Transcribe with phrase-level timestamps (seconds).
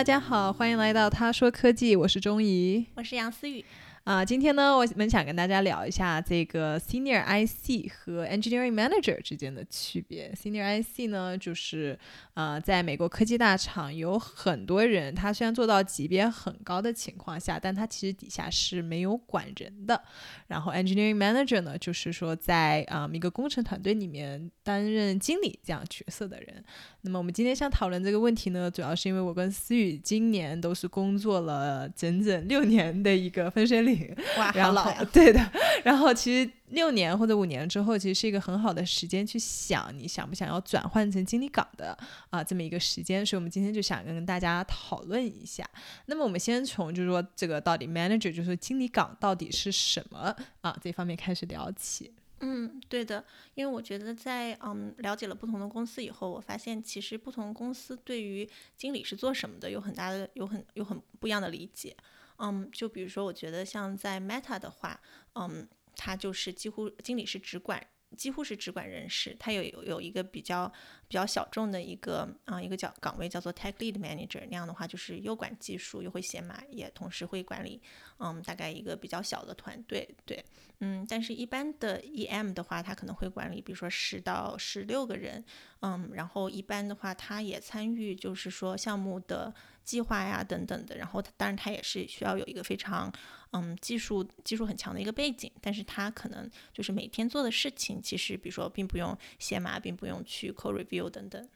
[0.00, 3.62] 大家好，欢迎来到他说科技，我是钟怡，我是杨思雨。
[4.04, 10.32] 啊，今天呢，我们想跟大家聊一下这个 Senior IC 和 Engineering Manager 之间的区别。
[10.34, 11.96] Senior IC 呢，就是
[12.32, 20.02] 呃，在美国科技大厂有很多人，他虽然做到级别很高的情况下，但他其实底下是没有管人的。
[20.48, 26.64] 然后 Engineering Manager 呢，就是说在啊一个工程团队里面担任经理这样角色的人。
[27.02, 33.89] 那么我们今天想讨论这个问题呢，主要是因为我跟思雨今年都是工作了整整六年的一个分水岭。
[34.38, 35.04] 哇，好老呀！
[35.12, 35.40] 对的，
[35.84, 41.96] 然后其实六年或者五年之后，其实是一个很好的时间去想你想不想要转换成经理岗的
[42.30, 45.68] 啊这么一个时间，所以我们今天就想跟大家讨论一下。
[46.06, 52.12] 那么我们先从就是说这个到底 manager 就是经理岗到底是什么啊这方面开始聊起。
[52.42, 53.22] 嗯，对的，
[53.54, 61.94] 因为我觉得在嗯了解了不同的公司以后，我发现其实不同公司对于经理是做什么的有很大的有很有很不一样的理解。
[62.40, 65.00] 嗯，就比如说，我觉得像在 Meta 的话，
[65.34, 70.66] 嗯，他就是几乎经理是只管，几乎是只管人事，他有有一个比较
[71.08, 77.80] 比较小众的一个啊一个叫岗位叫做 Tech Lead Manager，那样的话就是又管技术又会写码，也同时会管理，
[78.18, 80.44] 嗯，大概一个比较小的团队，对，
[80.80, 85.44] 嗯，但是一般的 EM 的话，他可能会管理，比如说十到十六个人，
[85.80, 89.54] 嗯，然后一般的话，他也参与，就是说项目的。
[89.82, 93.10] 计划呀，等等的，然后当然他也是需要有一个非常
[93.52, 101.48] 嗯技术技术很强的一个背景，但是他可能就是每天做的事情，其实比如说并不用写码，并不用去 code review 等等。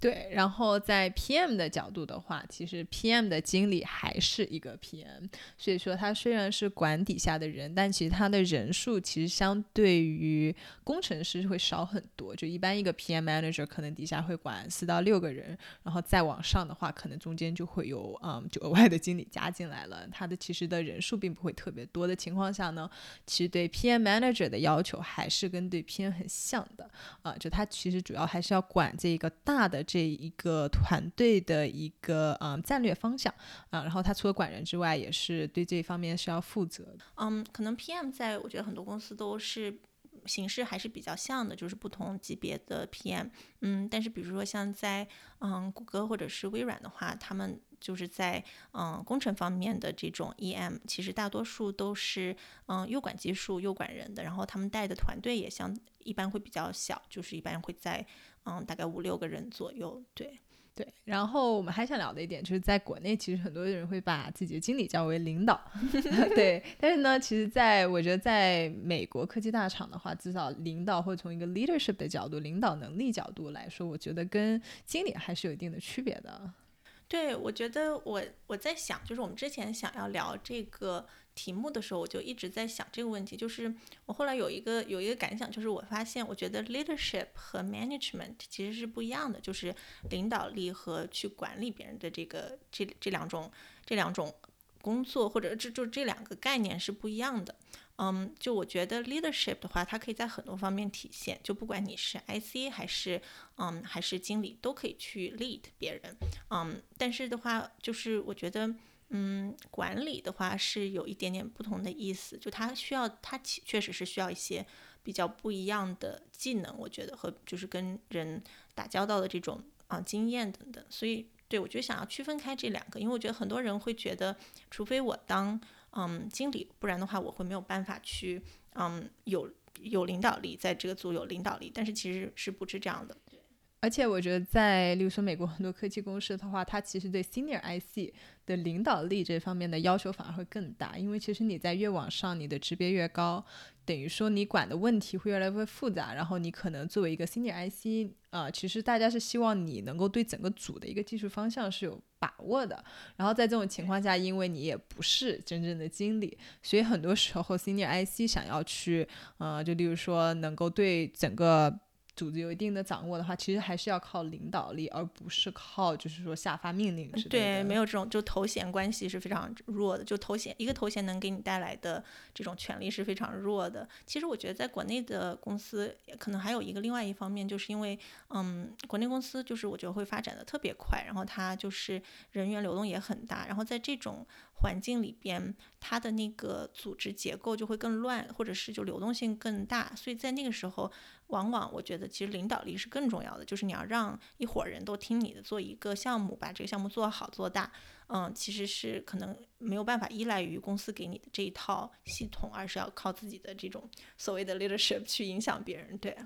[0.00, 12.36] 对，然后在 PM 的角度的话，其实 PM 的经理还是一个 PM，所以说他虽然是管底下的人，但其实他的人数其实相对于工程师会少很多。
[12.36, 20.06] 就一般一个 PM manager 可能底下会管四到六个人，然后再往上的话，可能中间就会有嗯就额外的经理加进来了。
[20.12, 22.88] 他的其实的人数并不会特别多的情况下呢，
[23.26, 26.88] 其实对 PM manager 的要求还是跟对 PM 很像的
[27.22, 29.84] 啊，就他其实主要还是要管这一个大的。
[29.88, 33.32] 这一个团队的一个嗯战略方向
[33.70, 36.98] 啊，然后他除了管人之外，也是对这一方面是要负责的。
[37.16, 39.80] 嗯，可能 PM 在我觉得很多公司都是
[40.26, 43.30] 形式还是比较像的，就是不同级别的 PM。
[43.62, 58.04] 嗯，但是比如说像在嗯谷歌或者是微软的话，他们就是在嗯工程方面的这种 EM，其实大多数都是嗯又管技术又管人的，然后他们带的团队也相一般会比较小，就是一般会在。
[58.48, 60.38] 嗯，大概五六个人左右，对
[60.74, 60.88] 对。
[61.04, 65.60] 然后我们还想聊的一点，就是在国内，其实很多人会把自己的经理叫为领导，
[66.34, 66.64] 对。
[66.80, 76.50] 但是呢，其实在我觉得，在美国科技大厂的话，至少领导或者从一个 leadership 的角度、领导能力角度来说，我觉得跟经理还是有一定的区别的。
[77.06, 81.06] 对，我觉得我我在想，就是我们之前想要聊这个。
[81.38, 83.36] 题目的时候，我就一直在想这个问题。
[83.36, 83.72] 就是
[84.06, 89.72] 我后来有一个有一个感想，就是我发现，我觉得 leadership 和 management 其实是不一样的，就是
[90.10, 93.48] 领导力和去管理别人的这个这这两种
[93.86, 94.34] 这两种
[94.82, 97.54] 工作，或者这就这两个概念是不一样的。
[97.98, 101.38] 嗯，就我觉得 leadership 的话，它可以在很多方面体现。
[101.44, 103.22] 就不管你是 IC 还是
[103.58, 106.16] 嗯还是经理，都可以去 lead 别人。
[106.50, 108.74] 嗯，但是的话，就是我觉得。
[109.10, 114.66] 嗯，管理的话是有一点点不同的意思，就它需要，它确实是需要一些
[115.02, 118.42] 比较不一样的技能，我觉得和就是跟人
[118.74, 120.84] 打交道的这种啊经验等等。
[120.90, 124.36] 所以，对我觉得想要区分开这两个，因为我觉得很多人会觉得，
[124.70, 125.58] 除非我当
[125.92, 128.42] 嗯经理，不然的话我会没有办法去
[128.74, 129.50] 嗯有
[129.80, 133.16] 有领导力，在这个组有领导力，但是其实是不是这样的。
[133.80, 138.12] 而且我觉得，在例如说美国很多科技公司的话，它其实对 senior IC
[138.44, 143.44] 的领导力这方面的要求反而会更大，因为其实你在越往上，你的级别越高，
[143.84, 152.84] 等于说你管的问题会越来越复杂，然后你可能作为一个 senior IC，啊，其实大家是希望你能够对整个组的一个技术方向是有把握的。
[153.16, 159.06] 然后在这种情况下，因为你也不是真正的经理，所以很多时候 senior IC 想要去，
[159.36, 161.78] 呃，就例如说能够对整个。
[162.18, 167.12] 组织有一定的掌握的话，其实还是要靠领导力，而不是靠就是说下发命令。
[167.30, 172.02] 对，没有这种就头衔关系是非常弱的，就头衔一个头衔能给你带来的
[172.34, 173.88] 这种权利是非常弱的。
[174.04, 177.96] 其实我觉得在国内的公司可能还有一个另外一方面，就是因为
[178.30, 184.26] 嗯，国内公司就是我觉得会发展的特别快，然后它就是人员流动也很大，然后在这种
[184.60, 189.92] 环境里边，它的那个组织结构就会更乱，或者是就流动性更大。
[189.94, 190.90] 所以在那个时候，
[191.28, 197.70] 往往我觉得其实领导力是更重要的，就是你要让一伙人都听你的，做一个项目，把这个项目做好做大。
[198.08, 205.96] 嗯，其实是可能没有办法依赖于公司给你的这一套系统，而是要靠自己的这种所谓的 leadership 去影响别人。
[205.98, 206.16] 对。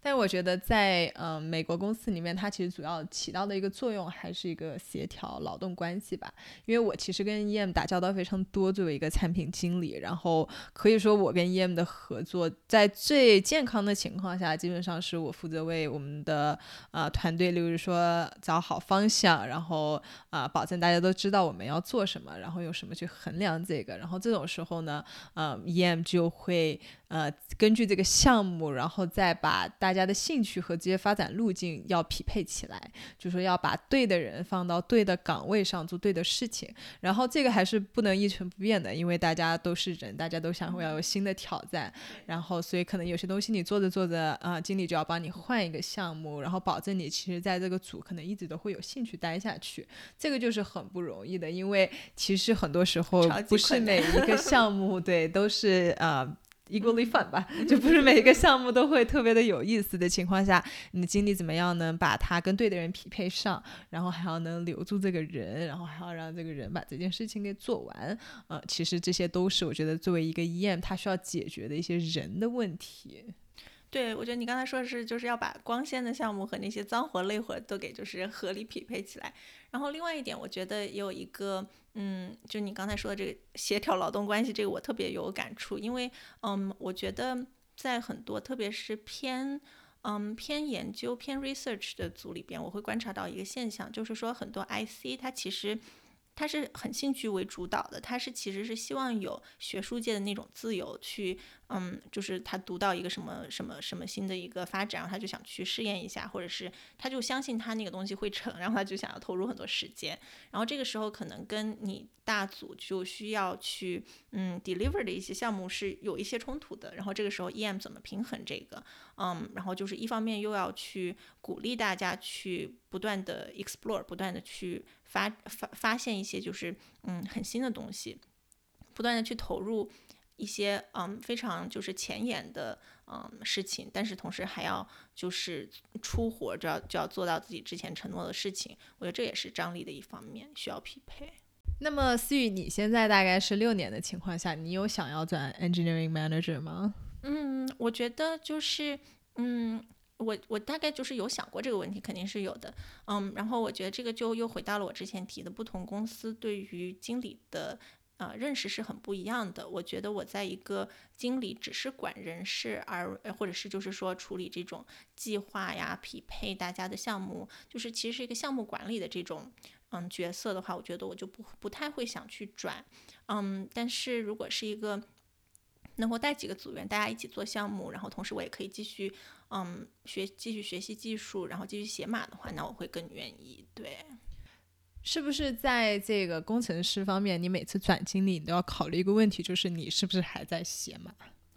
[0.00, 6.32] 但我觉得在呃美国公司里面，它其实主要起到的一个作用还是一个协调劳动关系吧。
[6.64, 16.58] 因为我其实跟 EM 打交道非常多，作为一个产品经理，然后可以说我跟 EM 的合作，在最健康的情况下，基本上是我负责为我们的
[16.92, 23.98] 呃团队，例如说找好方向，然后啊保证大家都知道我们要做什么，然后用什么去衡量这个。
[23.98, 25.04] 然后这种时候呢，
[25.34, 26.80] 呃 EM 就会。
[27.08, 32.80] 呃，根据这个项目，然后再把大家的兴趣和职业发展路径要匹配起来，
[33.18, 36.72] 就说要把对的人放到对的岗位上做对的事情。
[37.00, 41.92] 然后这个还是不能一成不变的，因为大家都是人，大家都想要有新的挑战。
[42.26, 49.86] 然后，所以可能有些东西你做着做着，啊，经理就要帮你换一个项目，然后保证你其实在这个组可能一直都会有兴趣待下去。
[50.18, 56.36] 这个就是很不容易的，因为其实很多时候不是每一个 项目对都是呃。
[56.68, 73.24] Equally fun 吧，就不是每一个项目都会特别的有意思的情况下，你的精力怎么样能把它跟对的人匹配上，然后还要能留住这个人，然后还要让这个人把这件事情给做完，呃，其实这些都是我觉得作为一个 EM 他需要解决的一些人的问题。
[73.90, 79.32] 对，我觉得你刚才说的是，就是要把光鲜的项目和那些脏活累活都给就是合理匹配起来。
[79.70, 86.10] 然后另外一点，我觉得也有一个，嗯，就你刚才说的这个协调劳动关系，这个我特别有感触，因为，
[86.42, 87.46] 嗯，我觉得
[87.76, 89.58] 在很多特别是偏，
[90.02, 95.78] 嗯，偏研究偏 research 的组里边，我会观察到一个现象，就是说很多 IC 它其实。
[96.34, 101.36] 他是很兴趣为主导的，他是其实是希望有学术界的那种自由去，
[101.68, 110.18] 嗯，就是他读到一个什么什么什么新的一个发展，然后他就想去试验一下，或者是他就相信他那个东西会成，然后他就想要投入很多时间，
[110.50, 118.82] 然后这个时候可能跟你大组就需要去，嗯，deliver 的一些项目是有一些冲突的，然后这个时候 EM 怎么平衡这个，
[119.16, 124.84] 嗯，然后就是一方面又要去鼓励大家去不断的 explore，不断的去。
[125.08, 128.18] 发发发现一些就是嗯很新的东西，
[128.92, 129.90] 不断的去投入
[130.38, 135.68] 一些嗯非常就是前沿的嗯事情，但是同时还要就是
[136.00, 138.74] 出活，就要就要做到自己之前承诺的事情。
[138.96, 141.30] 我觉得这也是张力的一方面，需要匹配。
[141.80, 146.94] 那么思雨，你现在大概是六年的情况下，你有想要转 engineering manager 吗？
[147.24, 148.98] 嗯，我觉得就是
[149.36, 149.84] 嗯。
[150.18, 152.74] 我我大概就是有想过这个问题，肯定是有的，
[153.06, 157.78] 嗯，然后我觉得这个就又回到了我之前提的，不同公司对于经理的
[158.18, 159.68] 呃认识是很不一样的。
[159.68, 164.84] 我觉得我在一个经理只是管人事，而或者是就是说处理这种
[165.16, 169.50] 计划呀、匹配大家的项目，就是其实是一个项目管理的这种
[169.90, 172.84] 嗯角色的话，我觉得我就不不太会想去转，
[173.26, 175.02] 嗯，但是如果是一个
[175.96, 179.12] 能够带几个组员，大家一起做项目，然后同时我也可以继续。
[179.50, 183.66] 嗯，学继续学习技术，然后继续写码的话，那我会更愿意。
[183.72, 184.04] 对，
[185.10, 191.14] 是不是在这个工程师方面，你每次转经理，你都要考虑一个问题，就是你是不是还在写嘛？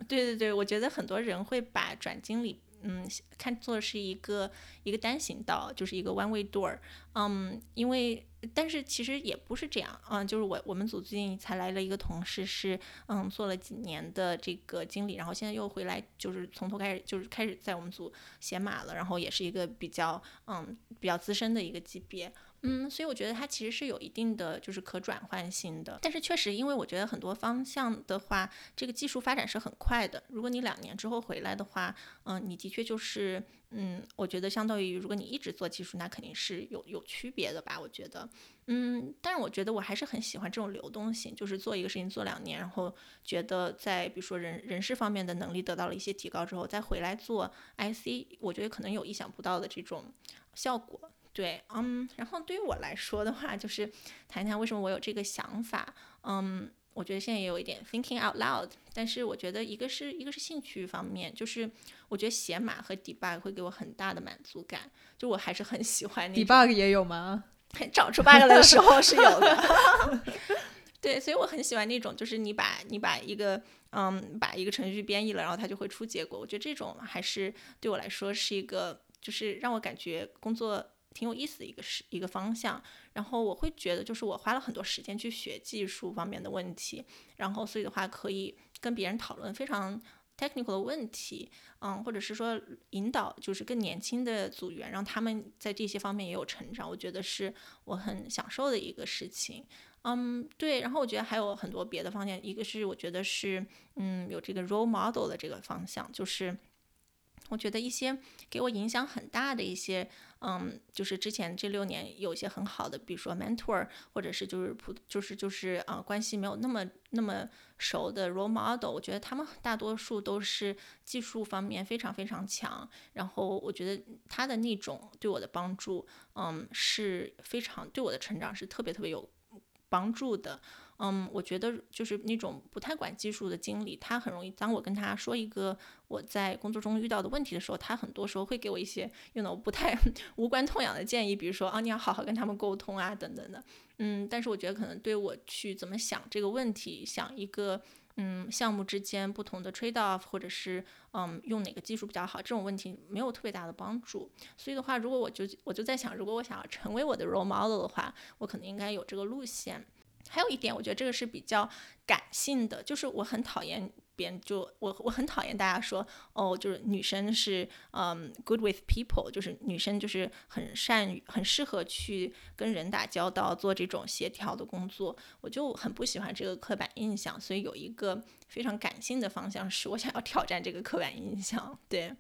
[0.08, 2.62] 对对对，我觉得很多人会把转经理。
[2.84, 3.06] 嗯，
[3.38, 4.50] 看作是一个
[4.84, 6.80] 一个单行道，就是一个 one way door。
[7.14, 10.00] 嗯，因为但是其实也不是这样。
[10.10, 22.32] 嗯，就是我我们组最近才来了一个同事，是嗯做了几年的这个经理，然后现在又回来，就是从头开始，就是开始在我们组写码了，然后也是一个比较嗯比较资深的一个级别。
[22.64, 30.22] 嗯，所以我觉得它其实是有一定的就是可转换性的，但是确实，因为我觉得很多方向的话，这个技术发展是很快的。
[30.28, 37.80] 如果你两年之后回来的话，嗯，你的确就是，嗯，我觉得相当于如果你一直做技术，那肯定是有有区别的吧？
[37.80, 38.30] 我觉得，
[38.68, 50.14] 嗯，但是我觉得我还是很喜欢这种流动性，就是做一个事情做两年，然后觉得在比如说人人事方面的能力得到了一些提高之后，再回来做 IC，我觉得可能有意想不到的这种
[50.54, 51.10] 效果。
[51.34, 53.90] 对，嗯，然后对于我来说的话，就是
[54.28, 55.96] 谈一谈为什么我有这个想法。
[56.24, 61.70] 嗯，我觉得现在也有一点 thinking out loud，但是我觉得一个是一个是兴趣方面，就是
[62.10, 66.38] 我觉得写码和 debug 会给我很大的满足感，就我还是很喜欢那。
[66.44, 67.44] debug 也有吗？
[67.94, 70.22] 找出 bug 的时候是有的。
[71.00, 76.38] 对，所以我很喜欢那种，就是你把你把一个嗯把一个程序编译了，然后它就会出结果。
[76.38, 80.86] 我觉得这种还是对我来说是一个，就是让我感觉工作。
[81.14, 82.82] 挺有意思的一个是一个方向。
[83.14, 87.04] 然后我会觉得，就是我花了很多时间去学技术方面的问题，
[87.38, 90.02] 然后所以的话可以跟别人讨论非常
[90.38, 92.60] technical 的问题，嗯，或者是说
[92.92, 97.54] 引导就是更年轻的组员，让他们在这些方面也有成长，我觉得是
[97.84, 99.66] 我很享受的一个事情。
[100.04, 103.64] 嗯，对，然后我觉得还有很多别的方向，一个是我觉得是，
[103.98, 106.58] 嗯，有这个 role model 的这个方向，就是
[107.52, 108.18] 我觉得一些
[108.50, 129.30] 给我影响很大的一些，嗯，就是之前这六年有一些很好的，比如说 mentor，或者是就是普，就是就是啊，关系没有那么那么熟的 role model，我觉得他们大多数都是技术方面非常非常强，然后我觉得他的那种对我的帮助，嗯，是非常对我的成长是特别特别有。
[129.92, 130.58] 帮助的，
[131.04, 134.52] 嗯，我觉得就是那种不太管技术的经理，他很容易。
[134.52, 135.76] 当我跟他说一个
[136.08, 139.98] 我在工作中遇到的问题的时候，他很多时候会给我一些用的我不太
[140.36, 143.64] 无关痛痒的建议，比如说啊，你要好好跟他们沟通啊，等等的。
[143.98, 147.82] 嗯，但是我觉得可能对我去怎么想这个问题，想一个
[148.18, 154.30] 嗯项目之间不同的 trade off，或者是嗯用哪个技术比较好这种问题，没有特别大的帮助。
[154.56, 159.84] 所以的话，如果我就我就在想，如果我想要成为我的 role model 的话，我可能应该有这个路线。
[160.30, 161.70] 还有一点，我觉得这个是比较
[162.06, 177.40] 感性的，就是我很讨厌别人就我我很讨厌大家说哦，就是女生是嗯 good with people，就是女生就是很善于很适合去跟人打交道，做这种协调的工作，我就很不喜欢这个刻板印象。
[177.40, 182.14] 所以有一个非常感性的方向，是我想要挑战这个刻板印象，对。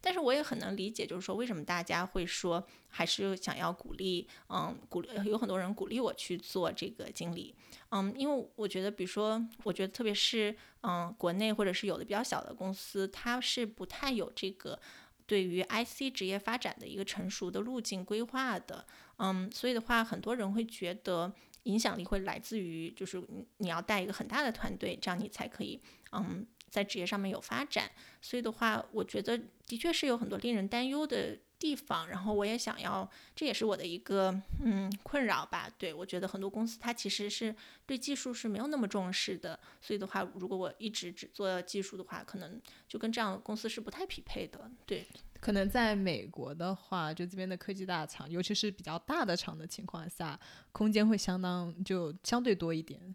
[0.00, 7.54] 但是我也很能理解，就是说为什么大家会说还是想要鼓励，嗯，鼓励有很多人鼓励我去做这个经理，
[7.90, 14.78] 嗯，因为我觉得，比如说，我觉得特别是嗯，国内或者是有的比较小的公司，它是不太有这个
[15.24, 18.84] 对于 IC 职业发展的一个成熟的路径规划的，
[19.18, 21.32] 嗯，所以的话，很多人会觉得
[21.66, 23.22] 影响力会来自于就是
[23.58, 25.80] 你要带一个很大的团队，这样你才可以，
[26.10, 26.46] 嗯。
[26.68, 32.08] 在职业上面有发展，所以的话，我觉得的确是有很多令人担忧的地方。
[32.08, 34.30] 然后我也想要，这也是我的一个
[34.64, 35.70] 嗯困扰吧。
[35.78, 39.58] 对我觉得很多公司它其实是对技术是没有那么重视的。
[39.80, 44.70] 所以的话，如果我一直只做技术的话，可能就跟这样的公司是不太匹配的。
[44.84, 45.06] 对，
[45.40, 50.38] 可能在美国的话，就这边的科技大厂，尤其是比较大的厂的情况下，
[50.72, 53.14] 空间会相当就相对多一点。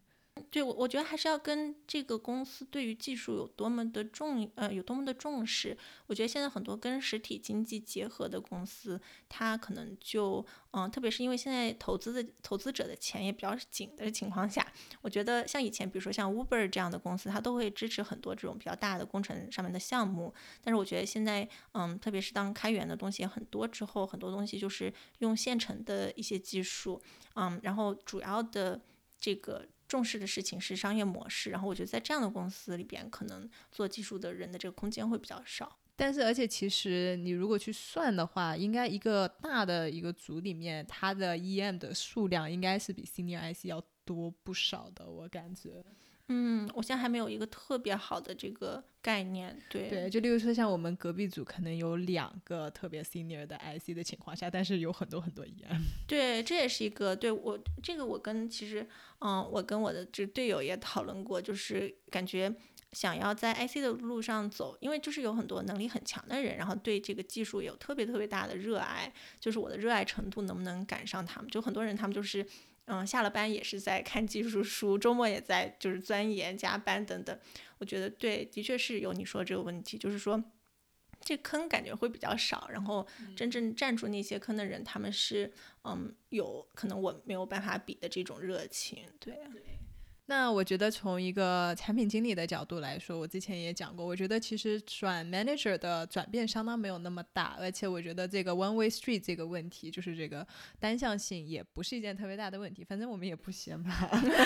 [0.51, 5.77] 对，我我觉得还是要跟这个公司对于技术有多么的重，呃，有多么的重视。
[6.07, 20.33] 我觉得现在很多跟实体经济结合的公司，它可能就，嗯，特别是因为现在投资的投资者的钱也比较紧的情况下，我觉得像以前，比如说像 Uber 这样的公司，它都会支持很多这种比较大的工程上面的项目。
[20.61, 27.01] 但是我觉得现在，嗯，特别是当开源的东西很多之后，很多东西就是用现成的一些技术，
[27.35, 28.81] 嗯，然后主要的
[29.17, 29.65] 这个。
[29.91, 35.77] 重视的事情是商业模式，然后我觉得在这样的公司里边，可能做技术的人的这个空间会比较少。
[35.97, 45.83] 但是，而且其实你如果去算的话，应该一个大的一个组里面，它的 EM 的数量应该是比 Senior IC 要多不少的，我感觉。
[46.33, 55.81] 嗯，我现在还没有一个特别好的这个概念，对对，就例如说像我们隔壁组可能有两个特别 senior 的 IC 的情况下，但是有很多很多 EM。
[56.07, 58.87] 对，这也是一个对我这个我跟其实
[59.19, 62.55] 嗯，我跟我的这队友也讨论过，就是感觉
[62.93, 71.51] 想要在 IC 的路上走，因为就是有很多能力很强的人，然后对这个技术有特别特别大的热爱，就是我的热爱程度能不能赶上他们？
[71.51, 72.45] 就很多人他们就是。
[72.91, 77.39] 嗯，下了班也是在看技术书，周末也在就是钻研、加班等等。
[77.77, 80.43] 我觉得对，的确是有你说这个问题，就是说
[81.21, 85.53] 这坑感觉会比较少，然后真正站住那些坑的人，他们是
[85.85, 89.33] 嗯有可能我没有办法比的这种热情，对。
[90.31, 100.47] 那我觉得从一个产品经理的角度来说，我之前也讲过，我觉得其实转 manager 的转变相当没有那么大，而且我觉得这个 one way street 这个问题，就是这个
[100.79, 103.91] 单向性也不是一件特别大的问题，反正我们也不闲吧，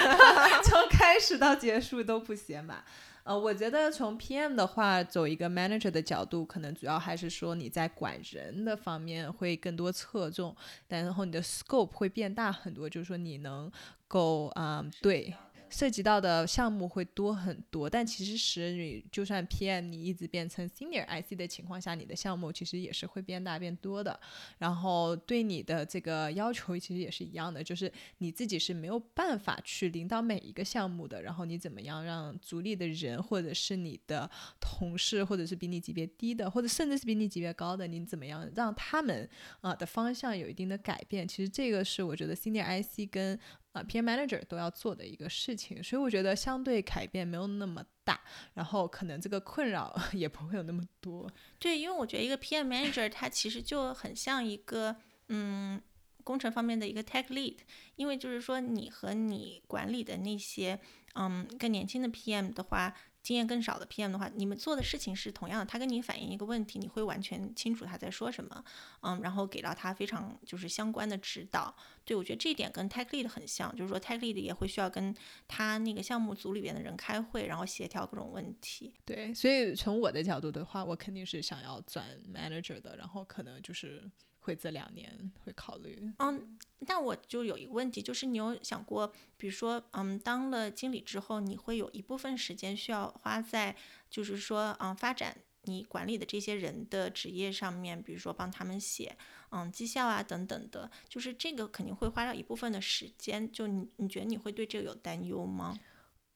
[0.65, 2.83] 从开始到结束都不闲吧。
[3.23, 10.55] 呃，我觉得从 PM 的话，走一个 manager 的角度，可能主要还是说你在管人的方面会更多侧重，
[10.87, 13.71] 然后你的 scope 会变大很多，就是说你能
[14.07, 15.31] 够啊，对。
[15.75, 17.89] 涉及到的项目会多很多。
[17.89, 24.17] 但其实使你就算 PM 你一直变成 Senior IC 的情况下，你的项目其实也是会变大变多的。
[24.57, 31.21] 然后对你的这个要求其实也是一样的，就是你自己是没有办法去领导每一个项目的。
[31.21, 39.29] 然后你怎么样让组里的人，或者是你的同事，或者是比你级别低的，或者甚至是比你级别高的，你怎么样让他们
[39.59, 41.27] 啊的方向有一定的改变？
[41.27, 43.37] 其实这个是我觉得 Senior IC 跟
[43.75, 48.19] 啊，PM manager 都要做的一个事情，所以我觉得相对改变没有那么大，
[48.53, 51.29] 然后可能这个困扰 也不会有那么多。
[51.59, 54.95] 对，因为我觉得一个 PM manager 他其实就很像一个
[55.27, 55.81] 嗯
[56.23, 57.57] 工程方面的一个 tech lead，
[57.97, 60.79] 因为就是说你和你管理的那些
[61.15, 62.95] 嗯更年轻的 PM 的话。
[63.25, 65.65] 经验更少的 PM 的话，你们做的事情是同样的。
[65.65, 68.63] 他跟你反映一个问题，你会完全清楚他在说什么，
[69.01, 71.75] 嗯，然后给到他非常就是相关的指导。
[72.05, 75.15] 对我觉得这一点跟 Tech Lead 很像，就是说 Tech Lead 也会需要跟
[75.47, 78.93] 他那个项目组里边的人开会，然后协调各种问题。
[79.03, 84.07] 对，所以从我的角度的话，我肯定是想要转 Manager 的，然后可能就是。
[84.45, 93.75] 会这两年会考虑，嗯，但我就有一个问题，就是你有想过，比如说，嗯，当了经理之后，你会有一部分时间需要花在，
[94.07, 99.17] 就是说，嗯，发展你管理的这些人的职业上面，比如说帮他们写，
[99.49, 105.75] 嗯，绩效啊等等的，就是这个肯定会花掉一部分的时间，就你你觉得你会对这个有担忧吗？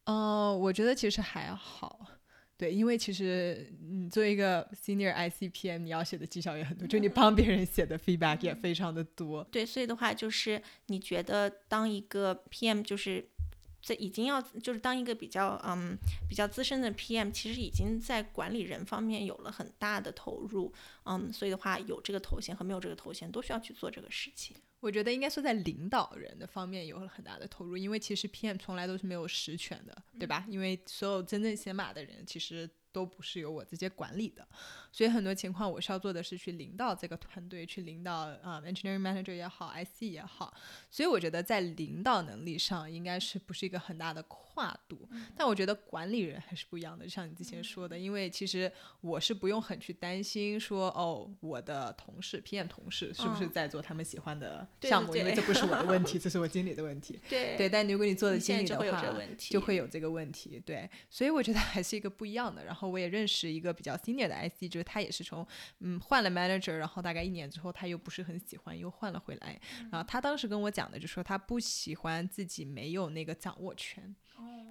[0.06, 2.08] 嗯，我觉得其实还好。
[2.60, 9.42] 对，因为其实你作为一个 senior ICPM，你要写的绩效也很多，就你帮别人写的 feedback 也非常的多。
[9.46, 13.26] 对，所以的话就是你觉得当一个 PM，就是
[13.82, 15.98] 在已经要就是当一个比较嗯
[16.28, 20.74] 比较资深的 PM，其实已经在管理人方面有了很大的投入，
[21.06, 24.58] 嗯，所以的话有这个头衔和没有这个头衔都需要去做这个事情。
[24.80, 30.46] 我觉得应该说在领导人的方面有了很大的投入，因为其实 PM 从来都是没有实权的，对吧？
[30.50, 32.70] 因为所有真正写码的人其实。
[32.92, 34.46] 都不是由我直接管理的，
[34.92, 40.52] 所以很多情况我需要做的是去领导这个团队，去领导啊，engineering manager 也好，IC 也好。
[40.90, 44.24] 所以我觉得在领导能力上应该是不是一个很大的
[44.60, 45.08] 跨度。
[45.38, 57.18] 但我觉得管理人还是不一样的，就像你之前说的，因为其实我是不用很去担心说哦，我的同事 PM 同事是不是在做他们喜欢的项目，因为这不是我的问题， 这是我经理的问题。
[57.30, 59.06] 对对，但如果你做的经理的话，
[59.38, 60.62] 就会有这个问题。
[60.66, 62.66] 对，所以我觉得还是一个不一样的。
[62.66, 62.90] 然后。
[62.90, 65.46] 我也认识一个比较 senior 的 IC，就是他也是从
[65.82, 69.62] 嗯换了 manager，然后大概一年之后他又不是很喜欢，又换了回来。
[69.92, 74.16] 然后他当时跟我讲的就说他不喜欢自己没有那个掌握权，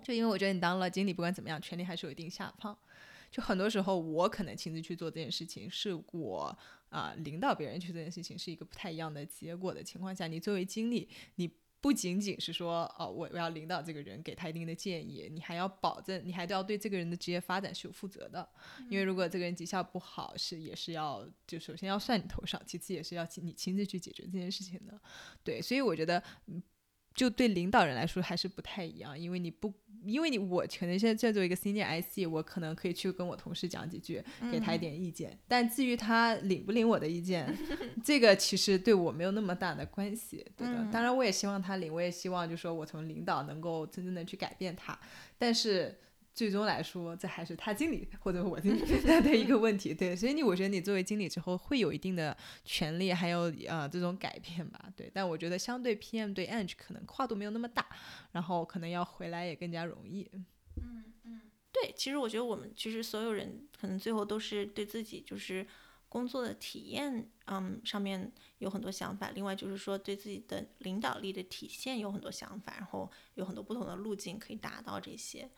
[0.02, 2.76] 就因为我觉得你当了经理，不管怎么样，权力还是有一定下放。
[3.31, 11.50] 就很多时候我可能亲自去做这件事情，是我啊领导别人去这件事情是一个不太一样的结果的情况下，你作为经理，你。
[11.81, 18.46] 不仅仅是说哦，我我要领导这个人，给他一定的建议，你还要保证，你还都要对这个人的职业发展是有负责的。
[18.90, 25.00] 因为如果这个人绩效不好，是也是要就首先要算你头上，其次也是要你亲自去解决这件事情的。
[25.44, 26.20] 对，所以我觉得。
[27.18, 29.74] 就对领导人来说还是不太一样，因为你不，
[30.07, 35.37] 因为你我可能现在在做一个 senior IC，我可能可以去跟我同事讲几句，给他一点意见。
[35.48, 37.52] 但至于他领不领我的意见，
[38.04, 40.88] 这个其实对我没有那么大的关系，对的。
[40.92, 44.96] 当然我也希望他领，我也希望就是说我从领导能够真正的去改变他，
[45.37, 45.98] 但是。
[46.38, 57.85] 最终来说，这还是他经理或者我经理 的一个问题，对，所以你我觉得你作为经理之后会有一定的权利，还有呃这种改变吧，对，但我觉得相对 PM 对 Eng 可能跨度没有那么大，
[58.31, 60.31] 然后可能要回来也更加容易。
[60.77, 61.40] 嗯嗯，
[61.72, 65.66] 对，其实我觉得我们其实所有人可能最后都是对自己就是
[66.09, 75.51] 工作的体验，嗯，上面有很多想法，另外就是说对自己的领导力的体现有很多想法，然后有很多不同的路径可以达到这些。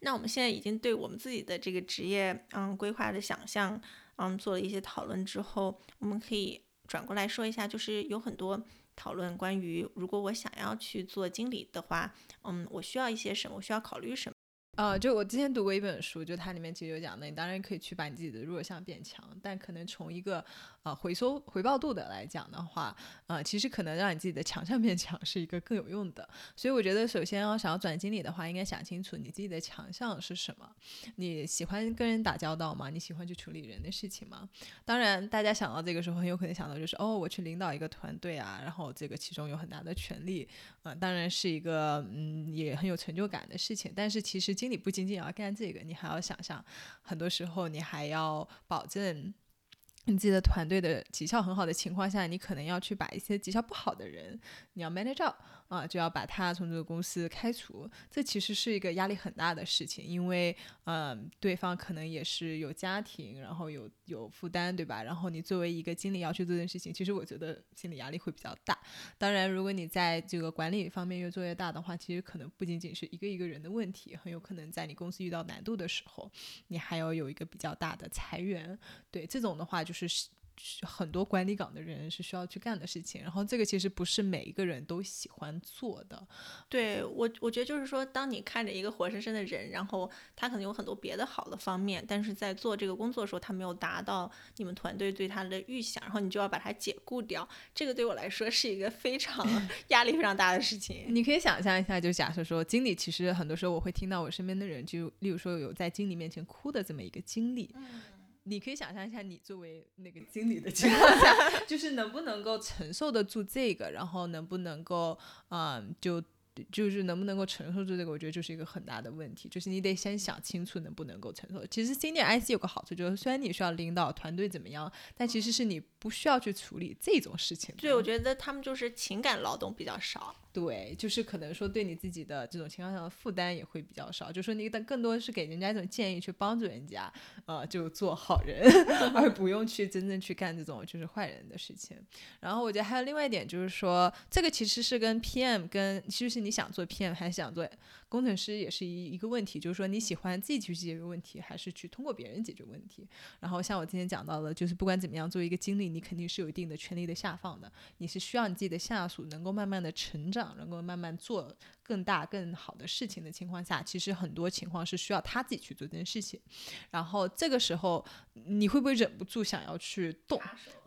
[0.00, 3.80] 那我们现在已经对我们自己的这个职业，嗯，规划的想象，
[4.16, 8.62] 嗯，做了一些讨论之后，我们可以转过来说一下，就是有很多
[8.96, 14.34] 讨论关于，如果我想要去做经理的话，嗯，我需要一些什么，我需要考虑什么。
[14.76, 20.44] 呃，就我之前读过一本书，就它里面其实有讲的，你当然可以去把你自己的弱项变强，但可能从一个
[20.84, 26.28] 啊回收回报度的来讲的话，呃，其实可能让你自己的强项变强是一个更有用的。
[26.56, 30.70] 所以我觉得，首先要想要转经理的话，应该想清楚你自己的强项是什么。
[31.16, 32.90] 你喜欢跟人打交道吗？
[32.90, 34.48] 你喜欢去处理人的事情吗？
[34.84, 40.48] 当然，大家想到这个时候，很有可能想到就是哦，我去领导一个团队啊，然后这个其中有很大的权利，
[40.82, 43.92] 啊，当然是一个嗯也很有成就感的事情。
[43.94, 44.54] 但是其实。
[44.54, 46.64] 经理不仅仅要干这个，你还要想象，
[47.02, 49.34] 很多时候你还要保证
[50.06, 54.38] 你自己的团队的绩效很好的情况下，你可能要去把一些绩效不好的人，
[54.74, 55.32] 你要 manage
[55.68, 57.90] 啊，就要把他从这个公司开除。
[58.10, 65.02] 这其实是一个压力很大的事情，因为嗯，对方可能也是有家庭，然后有有负担，对吧？
[65.02, 68.78] 然后你作为一个经理要去做这件事情，其实我觉得心理压力会比较大。
[69.18, 76.30] 当然，如果你在这个管理方面越做越大的话，其实可能不仅仅是一个一个人的问题，很有可能在你公司遇到难度的时候，
[76.68, 78.78] 你还要有一个比较大的裁员。
[79.10, 80.28] 对这种的话，就是。
[80.82, 86.26] 很多管理岗的人是需要去干的事情，然后这个其实不是每一个人都喜欢做的。
[86.68, 97.46] 对我，我觉得就是说，当你看着一个活生生的人，然后他可能有很多别的好的方面，但是在做这个工作的时候，他没有达到你们团队对他的预想，然后你就要把他解雇掉。
[97.74, 99.46] 这个对我来说是一个非常
[99.88, 101.06] 压力非常大的事情。
[101.08, 107.74] 你可以想象一下，就假设说，经理其实很多时候我会听到我身边的人，就例如说有在经理面前哭的这么一个经历。
[108.44, 116.22] 你可以想象一下，你作为那个经理的情况下， 就是能不能够承受得住这个，然后能不能够，嗯，就
[116.70, 119.48] 就是能不能够承受住这个，我觉得就是一个很大的问题。
[119.48, 121.66] 就是你得先想清楚能不能够承受。
[121.66, 127.74] 其实 Senior IC 有个好处，就是虽然你需要领导团队怎么样，但其实是你不需要去处理这种事情。
[127.76, 130.36] 对，我觉得他们就是情感劳动比较少。
[130.54, 137.12] 对，就是可能说对你自己的这种情况上的负担也会比较少，就说你的更多是给人家一种建议，去帮助人家，
[137.44, 138.62] 呃，就做好人，
[139.16, 141.96] 而不用去真正去干这种就是坏人的事情。
[142.38, 147.68] 然后我觉得还有另外一点就是说，这个其实是跟 PM 跟其实是你想做 PM 还是想做
[148.14, 153.08] 工程师也是一一个问题，就是说你喜欢自己去解决问题，还是去通过别人解决问题。
[153.40, 160.44] 然后像我今天讲到的，就是不管怎么样，作为一个经理，你肯定是有一定的权力的下放的，你是需要你自己的下属能够慢慢的成长。
[160.56, 166.38] 能够慢慢做更大、更好的事情的情况下，其实很多情况是需要他自己去做这件事情。
[166.90, 170.40] 然后这个时候，你会不会忍不住想要去动？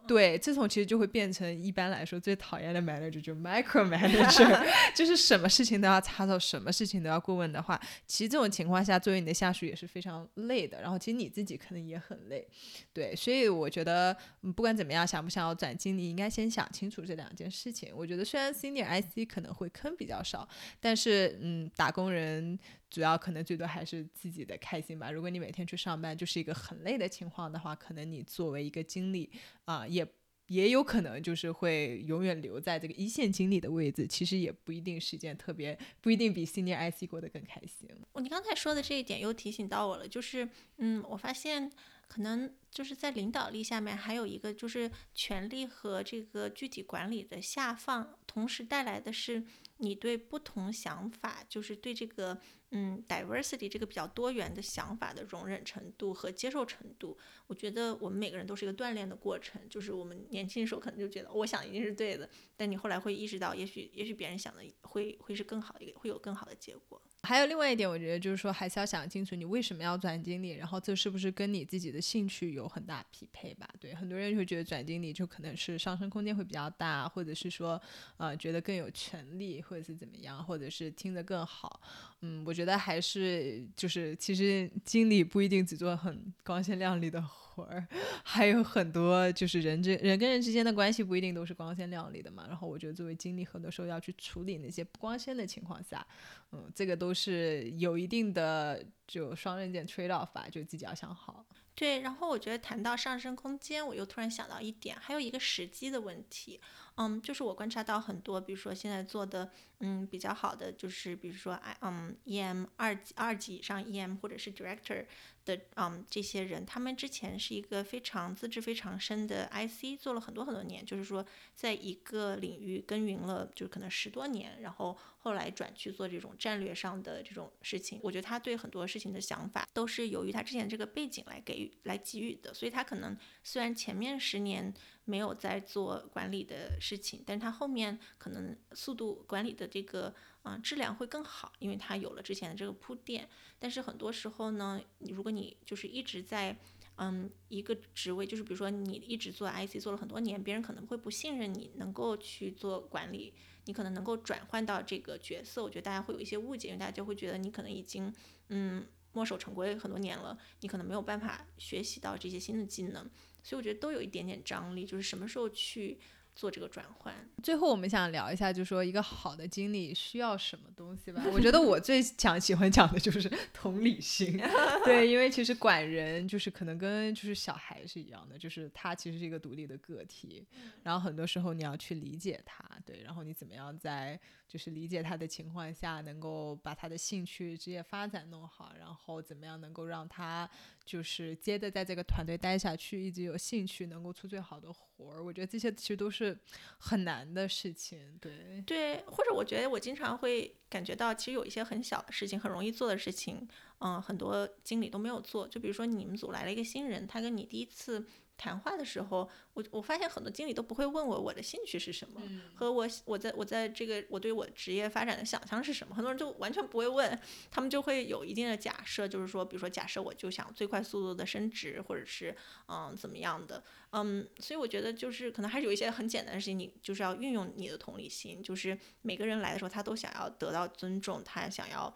[0.08, 4.66] 对，这种其实就会变成一般来说最讨厌的 manager，就 micro manager，
[4.96, 10.82] 就是什么事情都要插手，什么事情都要过问的话，其实这种情况下，作为你的下属也是非常累的。
[10.82, 12.48] 然后其实你自己可能也很累，
[12.94, 14.16] 对，所以我觉得
[14.56, 17.92] 不管怎么样，想不想要转经理，应该先想清楚这两件事情。
[17.94, 20.48] 我觉得虽然 senior IC 可能会坑比较少，
[20.80, 22.58] 但是嗯，打工人。
[22.90, 25.12] 主要可能最多还是自己的开心吧。
[25.12, 29.30] 如果你每天去上班就是一个很累的情况的话，可能你作为一个经理
[29.66, 30.08] 啊，也
[30.48, 34.08] 也有可能就是会永远留在这个一线经理的位置。
[34.08, 37.90] 其实也不一定是件特别，不一定比 senior IC 过得更开心。
[38.22, 40.48] 你刚才说的这一点又提醒到我了，就是
[40.78, 41.70] 嗯，我发现
[42.08, 49.44] 可能就是在领导力下面还有一个就是权力和这个具体管理的下放，同时带来的是
[49.78, 52.40] 你对不同想法，就是对这个。
[52.72, 59.62] 嗯，diversity 这个比较多元的想法的容忍程度和接受程度，我觉得我们每个人都是一个锻炼的过程。
[59.70, 67.02] 就是我们年轻的时候可能就觉得我想一定是对的，但你后来会意识到，也许也许别人想的会会是更好一个，会有更好的结果。
[67.28, 73.68] 还有另外一点，我觉得就是说，还是要想清楚你为什么要转经理，然后这是不是跟你自己的兴趣有很大匹配吧？
[73.82, 77.82] 对，很多人会觉得转经理就可能是上升空间会比较大，或者是说，
[78.16, 81.82] 呃，觉得更有权利，或者是怎么样，或者是听得更好。
[82.22, 87.22] 嗯，我觉得还是就是，其实经理不一定只做很光鲜亮丽的。
[87.66, 87.88] 儿
[88.24, 92.46] 还有很多，就是人之人跟人之间的关系不一定都是光鲜亮丽的嘛。
[92.48, 96.06] 然后我觉得作为经理，很多时候要去处理那些不光鲜的情况下，
[96.52, 101.46] 嗯，这个都是有一定的就双刃剑 trade off 吧，就自己要想好。
[101.76, 106.60] 对，然后我觉得谈到上升空间，我又突然想到一点，还有一个时机的问题。
[106.96, 115.06] 嗯，就是我观察到很多，比如说现在做的嗯比较好的，就是比如说嗯 EM 二级二级以上 EM 或者是 Director。
[115.48, 128.00] 的嗯，这些人他们之前是一个非常资质非常深的 IC，做了很多很多年，就是说在一个领域耕耘了，就是可能十多年，然后后来转去做这种战略上的这种事情。
[128.04, 134.74] 我觉得他对很多事情的想法都是由于他之前这个背景来给予来给予的，所以他可能虽然前面十年
[135.06, 140.14] 没有在做管理的事情，但是他后面可能速度管理的这个。
[140.48, 143.28] 啊，质量会更好，因为它有了之前的这个铺垫。
[143.60, 146.58] 但是很多时候呢，你如果你就是一直在
[146.96, 153.34] 嗯一个职位，就是比如说你一直做 IC 做了很多年，别人可能会不信任你能够去做管理，
[153.66, 155.62] 你可能能够转换到这个角色。
[155.62, 158.14] 我觉得大家会有一些误解，因为大家就会觉得你可能已经
[158.48, 163.10] 嗯墨守成规很多年了，你可能没有办法学习到这些新的技能。
[163.44, 166.00] 所以我觉得都有一点点张力，就是什么时候去。
[166.38, 167.14] 做这个转换。
[167.42, 171.22] 最后，我们想聊一下，就说一个好的经理需要什么东西吧。
[171.34, 174.40] 我觉得我最想喜欢讲的就是同理心，
[174.86, 180.46] 对，因为其实管人就是可能跟就是小孩是一样的，就是他其实是一个独立的个体，
[180.84, 190.50] 然后很多时候你要去理解他，对，然后你怎么样在就是理解他的情况下，能够把他的兴趣、职业发展弄好，然后怎么样能够让他
[190.88, 195.24] 就是接着在这个团队待下去，一直有兴趣，能够出最好的活儿。
[195.24, 196.36] 我觉得这些其实都是。
[196.80, 203.46] 很难的事情，对对，或者我觉得我经常会感觉到，其实有一些很小的事情，很容易做的事情，
[203.80, 205.46] 嗯，很多经理都没有做。
[205.48, 208.08] 就比如说你们组来了一个新人，他跟你第一次。
[208.38, 212.22] 谈话的时候，我我发现很多经理都不会问我我的兴趣是什么，
[212.56, 217.20] 和我我在我在这个我对我职业发展的想象是什么，很多人就完全不会问，
[217.50, 222.36] 他们就会有一定的假设，就是说，比如说假设我就想最快速度的升职，或者是
[222.68, 231.92] 嗯怎么样的，嗯，所以我觉得就是可能还是有一些很简单的事情，你就是要运用你的同理心，就是每个人来的时候，他都想要得到尊重，他想要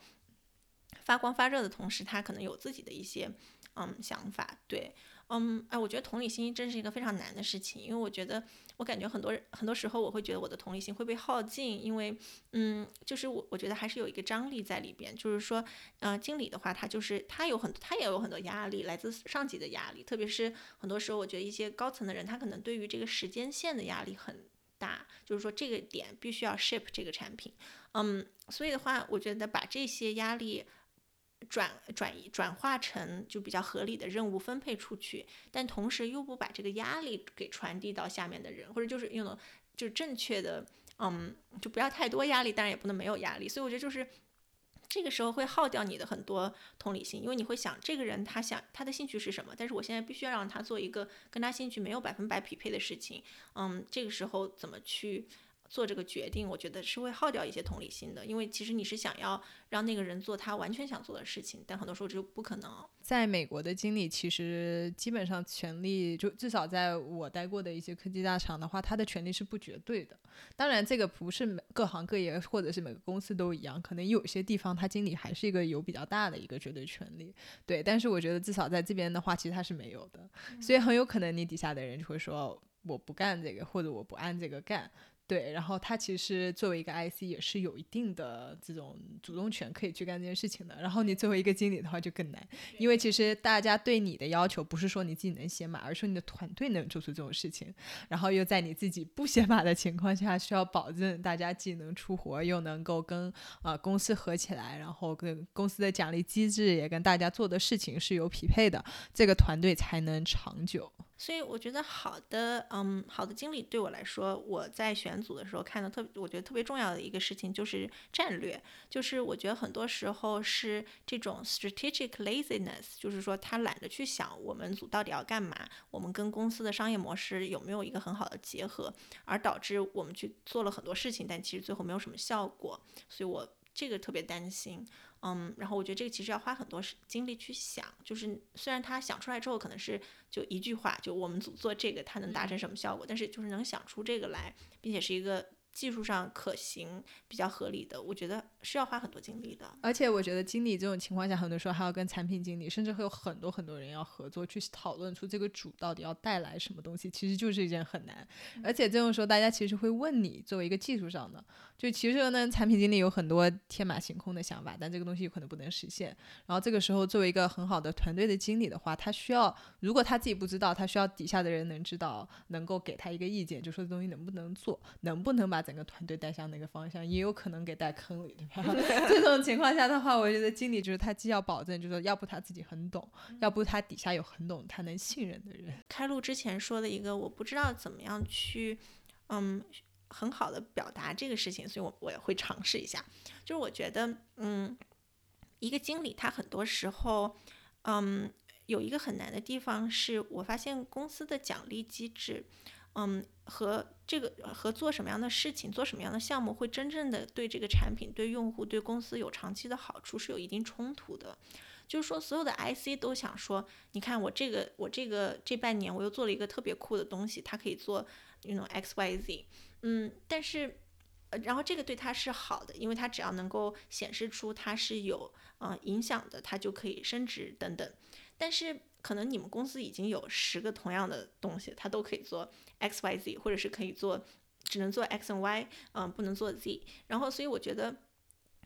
[1.04, 3.32] 发光发热的同时，他可能有自己的一些
[3.76, 4.96] 嗯想法，对。
[5.34, 8.44] 嗯，哎，我觉得同理心真是一个非常难的事情，因为我觉得，
[8.76, 12.14] 我感觉很多很多时候我会觉得我的同理心会被耗尽，因为，
[12.52, 15.64] 嗯，就是我我觉得还是有一个张力在里边，就是说，
[16.00, 24.44] 呃，经理的话，他就是他有很他也有很多压力，来自上级的压力，特别是很多时候，我觉得一些高层的人，他可能对于这个时间线的压力很
[24.78, 27.54] 大，就是说这个点必须要 ship 这个产品，
[27.94, 30.66] 嗯，所以的话，我觉得把这些压力。
[31.50, 39.38] 转转移转化成就比较合理的任务分配出去，但同时又不把这个压力给传递到下面的人，或者就是用的
[39.76, 40.66] 就正确的，
[41.00, 43.50] 嗯，就不要太多压力，当然也不能没有压力。
[43.50, 44.08] 所以我觉得就是
[44.88, 53.24] 这个时候会耗掉你的很多同理心，因为你会想这个人他想他的兴趣是什么，但是我现在必须要让他做一个跟他兴趣没有百分百匹配的事情，
[53.56, 55.28] 嗯，这个时候怎么去？
[55.72, 62.70] 做这个决定，我觉得是会耗掉一些同理心的，因为其实你是想要让那个人做他完全想做的事情，但很多时候就不可能。
[63.02, 70.20] 在美国的经理，其实基本上权力就至少在我待过的一些科技大厂的话，他的权力是不绝对的。
[70.58, 77.34] 当然，这个不是每各行各业或者是每个公司都一样，可能有些地方他经理还是一个有比较大的一个绝对权利。
[77.66, 80.30] 对，但是我觉得至少在这边的话，其实他是没有的，
[80.62, 84.92] 所以很有可能你底下的人就会说我不干这个，或者我不按这个干。
[85.32, 90.76] 对，然后他其实作为一个 IC 也是有一定的这种主动权，可以去干这件事情的。
[90.82, 97.74] 然后你作为一个经理的话就更难，因为其实大家对你的要求不是说你自己能写码，而是说你的团队能做出这种事情。
[98.10, 110.92] 然后又在你自己不写码的情况下，需要保证大家既能出活，又能够跟啊公司合起来，然后跟公司的奖励机制也跟大家做的事情是有匹配的，这个团队才能长久。
[111.22, 125.56] 所以我觉得好的，嗯，好的经理对我来说，我在选组的时候看的特，我觉得特别重要的一个事情就是战略，就是我觉得很多时候是这种 strategic laziness，就是说他懒得去想我们组到底要干嘛，
[125.92, 128.92] 我们跟公司的商业模式有没有一个很好的结合，
[129.26, 134.84] 而导致我们去做了很多事情，但其实最后没有什么效果，所以我这个特别担心。
[135.22, 145.48] 嗯，然后我觉得这个其实要花很多时精力去想，就是虽然他想出来之后可能是就一句话，就我们组做这个，它能达成什么效果，但是就是能想出这个来，并且是一个。
[145.72, 149.66] 技术上可行、比较合理的，我觉得是要花很多精力的。
[149.82, 158.28] 而且我觉得经理这种情况下，很多时候还要跟产品经理，甚至会有很多很多人要合作，去讨论出这个主到底要带来什么东西，其实就是一件很难。
[158.62, 161.44] 而且这种时候，大家其实会问你，作为一个技术上的，
[161.78, 166.10] 就其实呢，产品经理有很多天马行空的想法，但这个东西有可能不能实现。
[166.46, 175.61] 然后这个时候，作为一个很好的团队的经理的话，他需要，如果他自己不知道，他需要底下的人能知道，能够给他一个意见，就说这东西能不能做，能不能把。
[175.62, 178.74] 整个团队带向哪个方向，也有可能给带坑里，对吧？
[179.08, 183.08] 这种情况下的话，我觉得经理就是他既要保证，就是说，要不他自己很懂，
[183.40, 185.74] 要不他底下有很懂他能信任的人。
[185.88, 188.80] 开路之前说的一个，我不知道怎么样去，
[189.28, 189.64] 嗯，
[190.10, 193.04] 很好的表达这个事情，所以我我也会尝试一下。
[193.46, 194.78] 就是我觉得，嗯，
[195.60, 197.38] 一个经理他很多时候，
[197.84, 198.32] 嗯，
[198.66, 202.46] 有一个很难的地方是，我发现公司的奖励机制。
[202.94, 211.38] 嗯，和这个和做什么样的事情，做什么样的项目，会真正的对这个产品、对用户、对公司有长期的好处，是有一定冲突的。
[211.88, 218.06] 就是说，所有的 IC 都想说，你看我这个，我这个这半年我又做了一个特别酷的东西，它可以做
[218.44, 219.46] 那种 X Y Z。
[219.82, 220.78] 嗯，但是，
[221.44, 227.92] 然后这个对它是好的，因为它只要能够显示出它是有嗯影响的，它就可以升职等等。
[228.42, 234.26] 但是可能你们公司已经有十个同样的东西，它都可以做 X Y Z，或者是可以做
[234.64, 236.82] 只能做 X 和 Y，嗯，不能做 Z。
[237.06, 237.96] 然后所以我觉得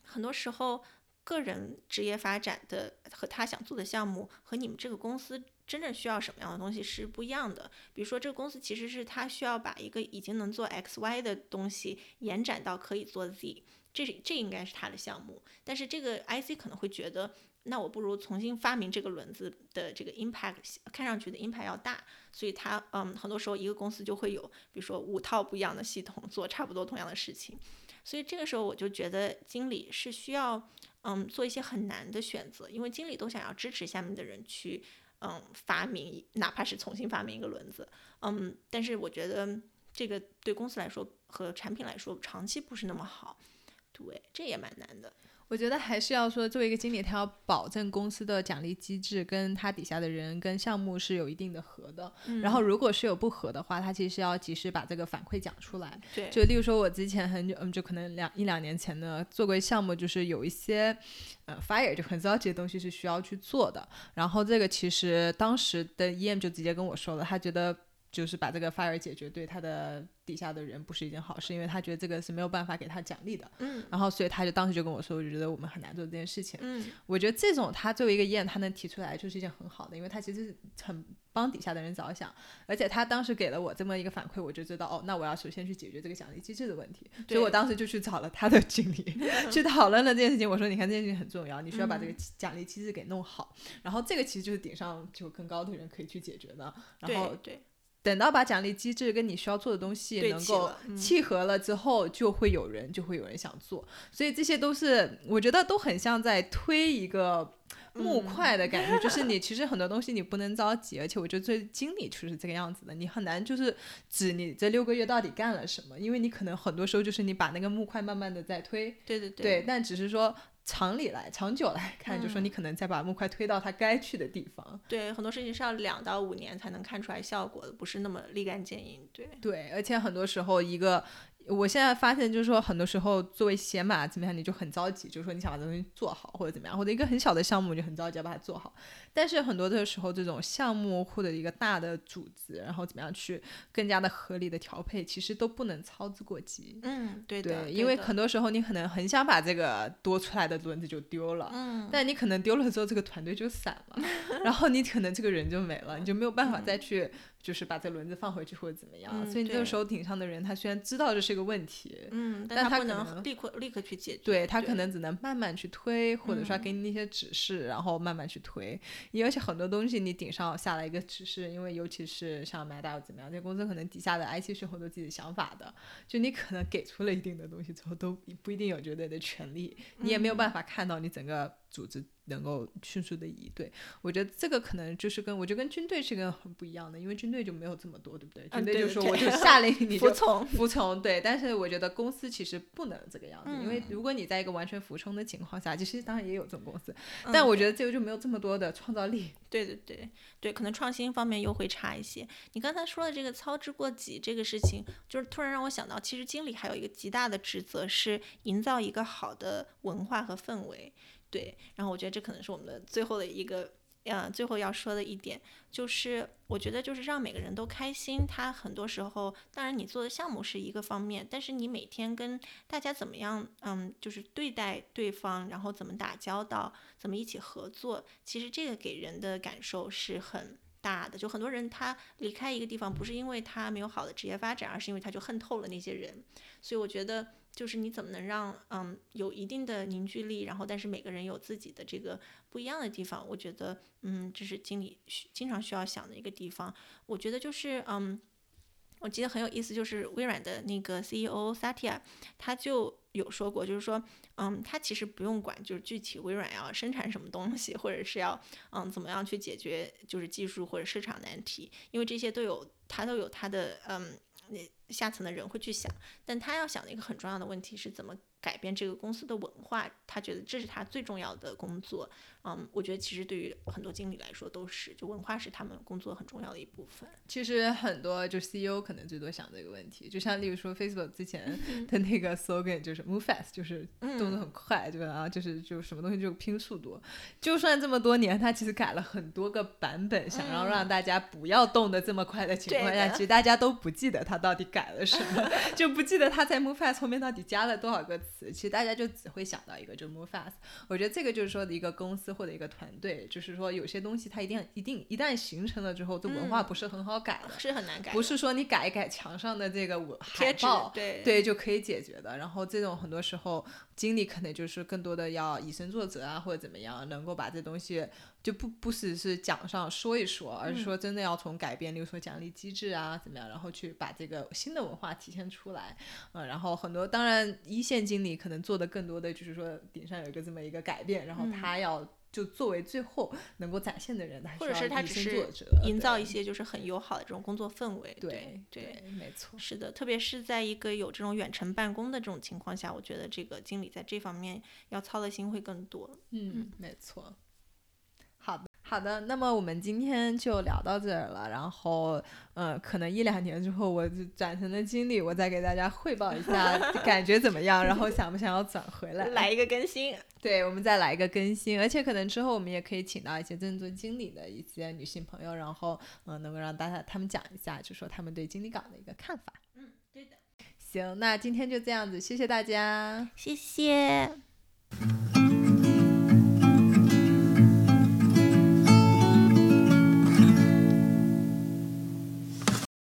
[0.01, 0.81] 很多时候
[1.25, 5.43] 个人职业发展的和他想做的项目和你们这个公司。
[5.67, 7.69] 真正需要什么样的东西是不一样的。
[7.93, 15.41] 比如说，这个公司其实是它需要把一个已经能做 X、Y 的东西延展到可以做 Z，这是这应该是它的项目。
[15.63, 17.33] 但是这个 IC 可能会觉得，
[17.65, 20.56] 那我不如重新发明这个轮子的这个 impact，
[20.91, 22.04] 看上去的 impact 要大。
[22.32, 27.58] 所以它，嗯，很多时候一个公司就会有，比如说五套不一样的系统做差不多同样的事情。
[28.04, 30.69] 所以这个时候我就觉得经理是需要，
[31.01, 34.84] 嗯，做一些很难的选择，因为经理都想要支持下面的人去。
[35.21, 37.88] 嗯，发明哪怕是重新发明一个轮子，
[38.21, 39.60] 嗯，但是我觉得
[39.91, 43.36] 这个对公司来说和产品来说长期不是那么好，
[43.93, 45.12] 对，这也蛮难的。
[45.47, 52.12] 我觉得还是要说，作为一个经理，他要保证公司的奖励机制跟他底下的人跟项目是有一定的合的。
[52.41, 55.99] 然后，如果是有不合的话，他其实要及时把这个反馈讲出来。
[56.15, 60.97] 对，就例如说，我之前很久，嗯，就可能两一两年前呢，做过项目，就是有一些
[61.45, 63.88] 呃 fire 就很着急的东西是需要去做的。
[64.15, 67.75] 然后这个其实当时的 EM 就直接跟我说了，他觉得。
[68.15, 73.51] 就是把这个 fire 解决，对他的底下的人不是一件好事，因为他觉得这个是没有办法给他奖励的。
[73.60, 76.58] 嗯，然后所以他就当时就跟我说，我就觉得我们很难做这件事情。
[76.63, 82.34] 嗯，我觉得这种他作为一个 EM，他能提出来就是一件很好的，因为他其实很帮底下的人着想，
[82.65, 87.12] 而且他当时给了我这么一个反馈，我就知道哦，那我要首先去解决这个奖励机制的问题。
[87.28, 89.04] 所以我当时就去找了他的经理，
[89.51, 90.49] 去讨论了这件事情。
[90.49, 93.54] 我说，你看这件事情很重要，你需要把这个奖励机制给弄好。
[93.84, 96.73] 然后这个其实就是顶上就更高的人可以去解决的。
[96.99, 97.62] 然后对。
[98.06, 107.58] 等到把奖励机制跟你需要做的东西能够契合了之后，就会有人就会有人想做，所以这些都是我觉得都很像在推一个
[107.94, 113.76] 木块的感觉，就是你其实很多东西你不能着急，而且我觉得这经理就是这个样子的，你很难就是
[114.08, 119.32] 指你这六个月到底干了什么，因为你可能很多时候就是你把那个木块慢慢的在推，对对。
[119.32, 120.36] 对，但只是说。
[120.65, 124.80] 长里来，长久来看，就说你可能再把木块推到它该去的地方。
[124.88, 129.08] 对，很多事情是要两到五年才能看出来效果的，不是那么立竿见影。
[129.13, 131.04] 对，对，而且很多时候一个。
[131.47, 138.73] 我现在发现，就是说，很多时候作为写码怎么样，你就很着急，就是说你想把这东西做好，或者怎么样，或者一个很小的项目你就很着急要把它做好。
[139.13, 146.79] 但是很多的时候，这种项目或者一个大的组织，然后怎么样去更加的合理的调配，其实都不能操之过急。
[146.84, 154.03] 嗯，对对，因为很多时候你可能很想把这个多出来的轮子就丢了，嗯，但你可能丢了之后，这个团队就散了，
[154.43, 157.12] 然后你可能这个人就没了，你就没有办法再去。
[157.45, 168.81] 就是把这轮子放回去或者怎么样，所以这个时候顶上的人他虽然知道这是一个问题，嗯，但他不能立刻立刻去解决，对他可能只能慢慢去推，或者说给你一些指示，然后慢慢去推。
[169.23, 175.71] 而且很多东西你顶上下来一个指示，因为尤其是像 Meta 或怎么样，这公司可能底下的 IT 是很多自己的想法的，
[176.08, 182.03] 就你可能给出了一定的东西之后，都不一定有绝对的权利，你也没有办法看到你整个组织。
[182.27, 188.49] 能够迅速的移对，我觉得这个可能就是跟我觉得跟军队是个很不一样的，因为军队就没有这么多，对不对？
[188.49, 191.21] 军队就说我就下令你 服从服从，对。
[191.21, 196.95] 但是我觉得公司其实不能这个样子，因为如果你在一个完全服从的情况下，其实当然也有这种公司，
[197.31, 199.29] 但我觉得这个就没有这么多的创造力。
[199.47, 200.09] 对对对
[200.39, 202.27] 对，可能创新方面又会差一些。
[202.53, 210.91] 你刚才说的这个操之过急这个事情，就是突然让我想到，其实经理还有一个极大的职责是营造一个好的文化和氛围。
[211.36, 213.74] 对，然后我觉得这可能是我们的最后的一个，
[214.06, 218.26] 呃，最后要说的一点，就是我觉得就是让每个人都开心。
[218.26, 231.17] 他很多时候，当然你做的项目是一个方面，但是你每天跟大家怎么样，嗯，就是对待对方，然后怎么打交道，怎么一起合作，其实这个给人的感受是很大的。
[231.17, 236.24] 就很多人他离开一个地方，不是因为他没有好的职业发展，而是因为他就恨透了那些人。
[236.62, 237.28] 所以我觉得。
[237.56, 244.98] 就是你怎么能让嗯有一定的凝聚力，然后但是每个人有自己的这个不一样的地方，我觉得嗯这是经理
[245.32, 246.74] 经常需要想的一个地方。
[247.06, 248.20] 我觉得就是嗯，
[249.00, 252.02] 我记得很有意思，就是微软的那个 CEO Satya，
[252.38, 254.04] 他就有说过，就是说
[254.36, 258.38] 嗯他其实不用管就是具体微软要生产什么东西，或者是要
[258.72, 264.20] 嗯怎么样去解决就是技术或者市场难题，因为这些都有他都有他的嗯。
[264.49, 265.93] 那下层的人会去想，
[266.25, 272.08] 但他要想的一个很重要的问题是怎么改变这个公司的文化，他觉得这是他最重要的工作。
[272.47, 277.10] 嗯，我觉得其实对于很多经理来说都是，就文化是他们工作很重要的一部分。
[277.27, 285.27] 其实很多就 CEO 可能最多想这个问题，就像例如说 Facebook 之前的那个 slogan 就是 Move fast，就是动作很快，对吧？
[285.27, 287.01] 就是就什么东西就拼速度。
[287.41, 298.34] 就算这么多年，他其实改了很多个版本，想要让大家不要动得这么快的情况下，其实大家都不记得他到底改了什么， 就不记得他在 Move fast 后面到底加了多少个词。
[298.51, 300.53] 其实大家就只会想到一个，就 Move fast。
[300.89, 302.36] 我觉得这个就是说的一个公司。
[302.36, 312.38] 或者一个团队，就是说有些东西它一定一定一旦形成了之后，这文化不是很好改的，是很难改，不是说你改一改墙上的这个海报，对对就可以解决的。
[312.38, 313.65] 然后这种很多时候
[313.96, 318.06] 经理可能就是更多的要以身作则啊，或者怎么样，能够把这东西
[318.43, 325.98] 就不不只是讲上说一说，而是说真的要从改变，例如说奖励机制啊怎么样，然后去把这个新的文化体现出来。
[326.34, 332.08] 嗯，然后很多当然一线经理可能做的更多的就是说顶上有一个这么一个改变，然后他要。
[332.36, 335.47] 就作为最后能够展现的人，或者是他只是
[335.86, 338.13] 营造一些就是很友好的这种工作氛围。
[338.19, 346.19] 对对，没错，是的，特别是在一个有这种远程办公的这种情况下，我觉得这个经理在这方面要操的心会更多。
[346.31, 347.33] 嗯，没错。
[348.96, 349.20] 好的。
[349.22, 351.50] 那么我们今天就聊到这儿了。
[351.50, 352.24] 然后，
[352.54, 360.16] 嗯，可能一两年之后，我转成的经历，我再给大家汇报一下 感觉怎么样，然后想不想要转回来，来一个更新。
[360.41, 361.78] 对，我们再来一个更新。
[361.78, 369.52] 而且可能之后我们也可以请到一些正做经理的一些女性朋友，然后，嗯，能够让大家他们讲一下，就说他们对经理岗的一个看法。
[369.76, 370.32] 嗯，对的。
[370.78, 374.32] 行，那今天就这样子，谢谢大家，谢谢。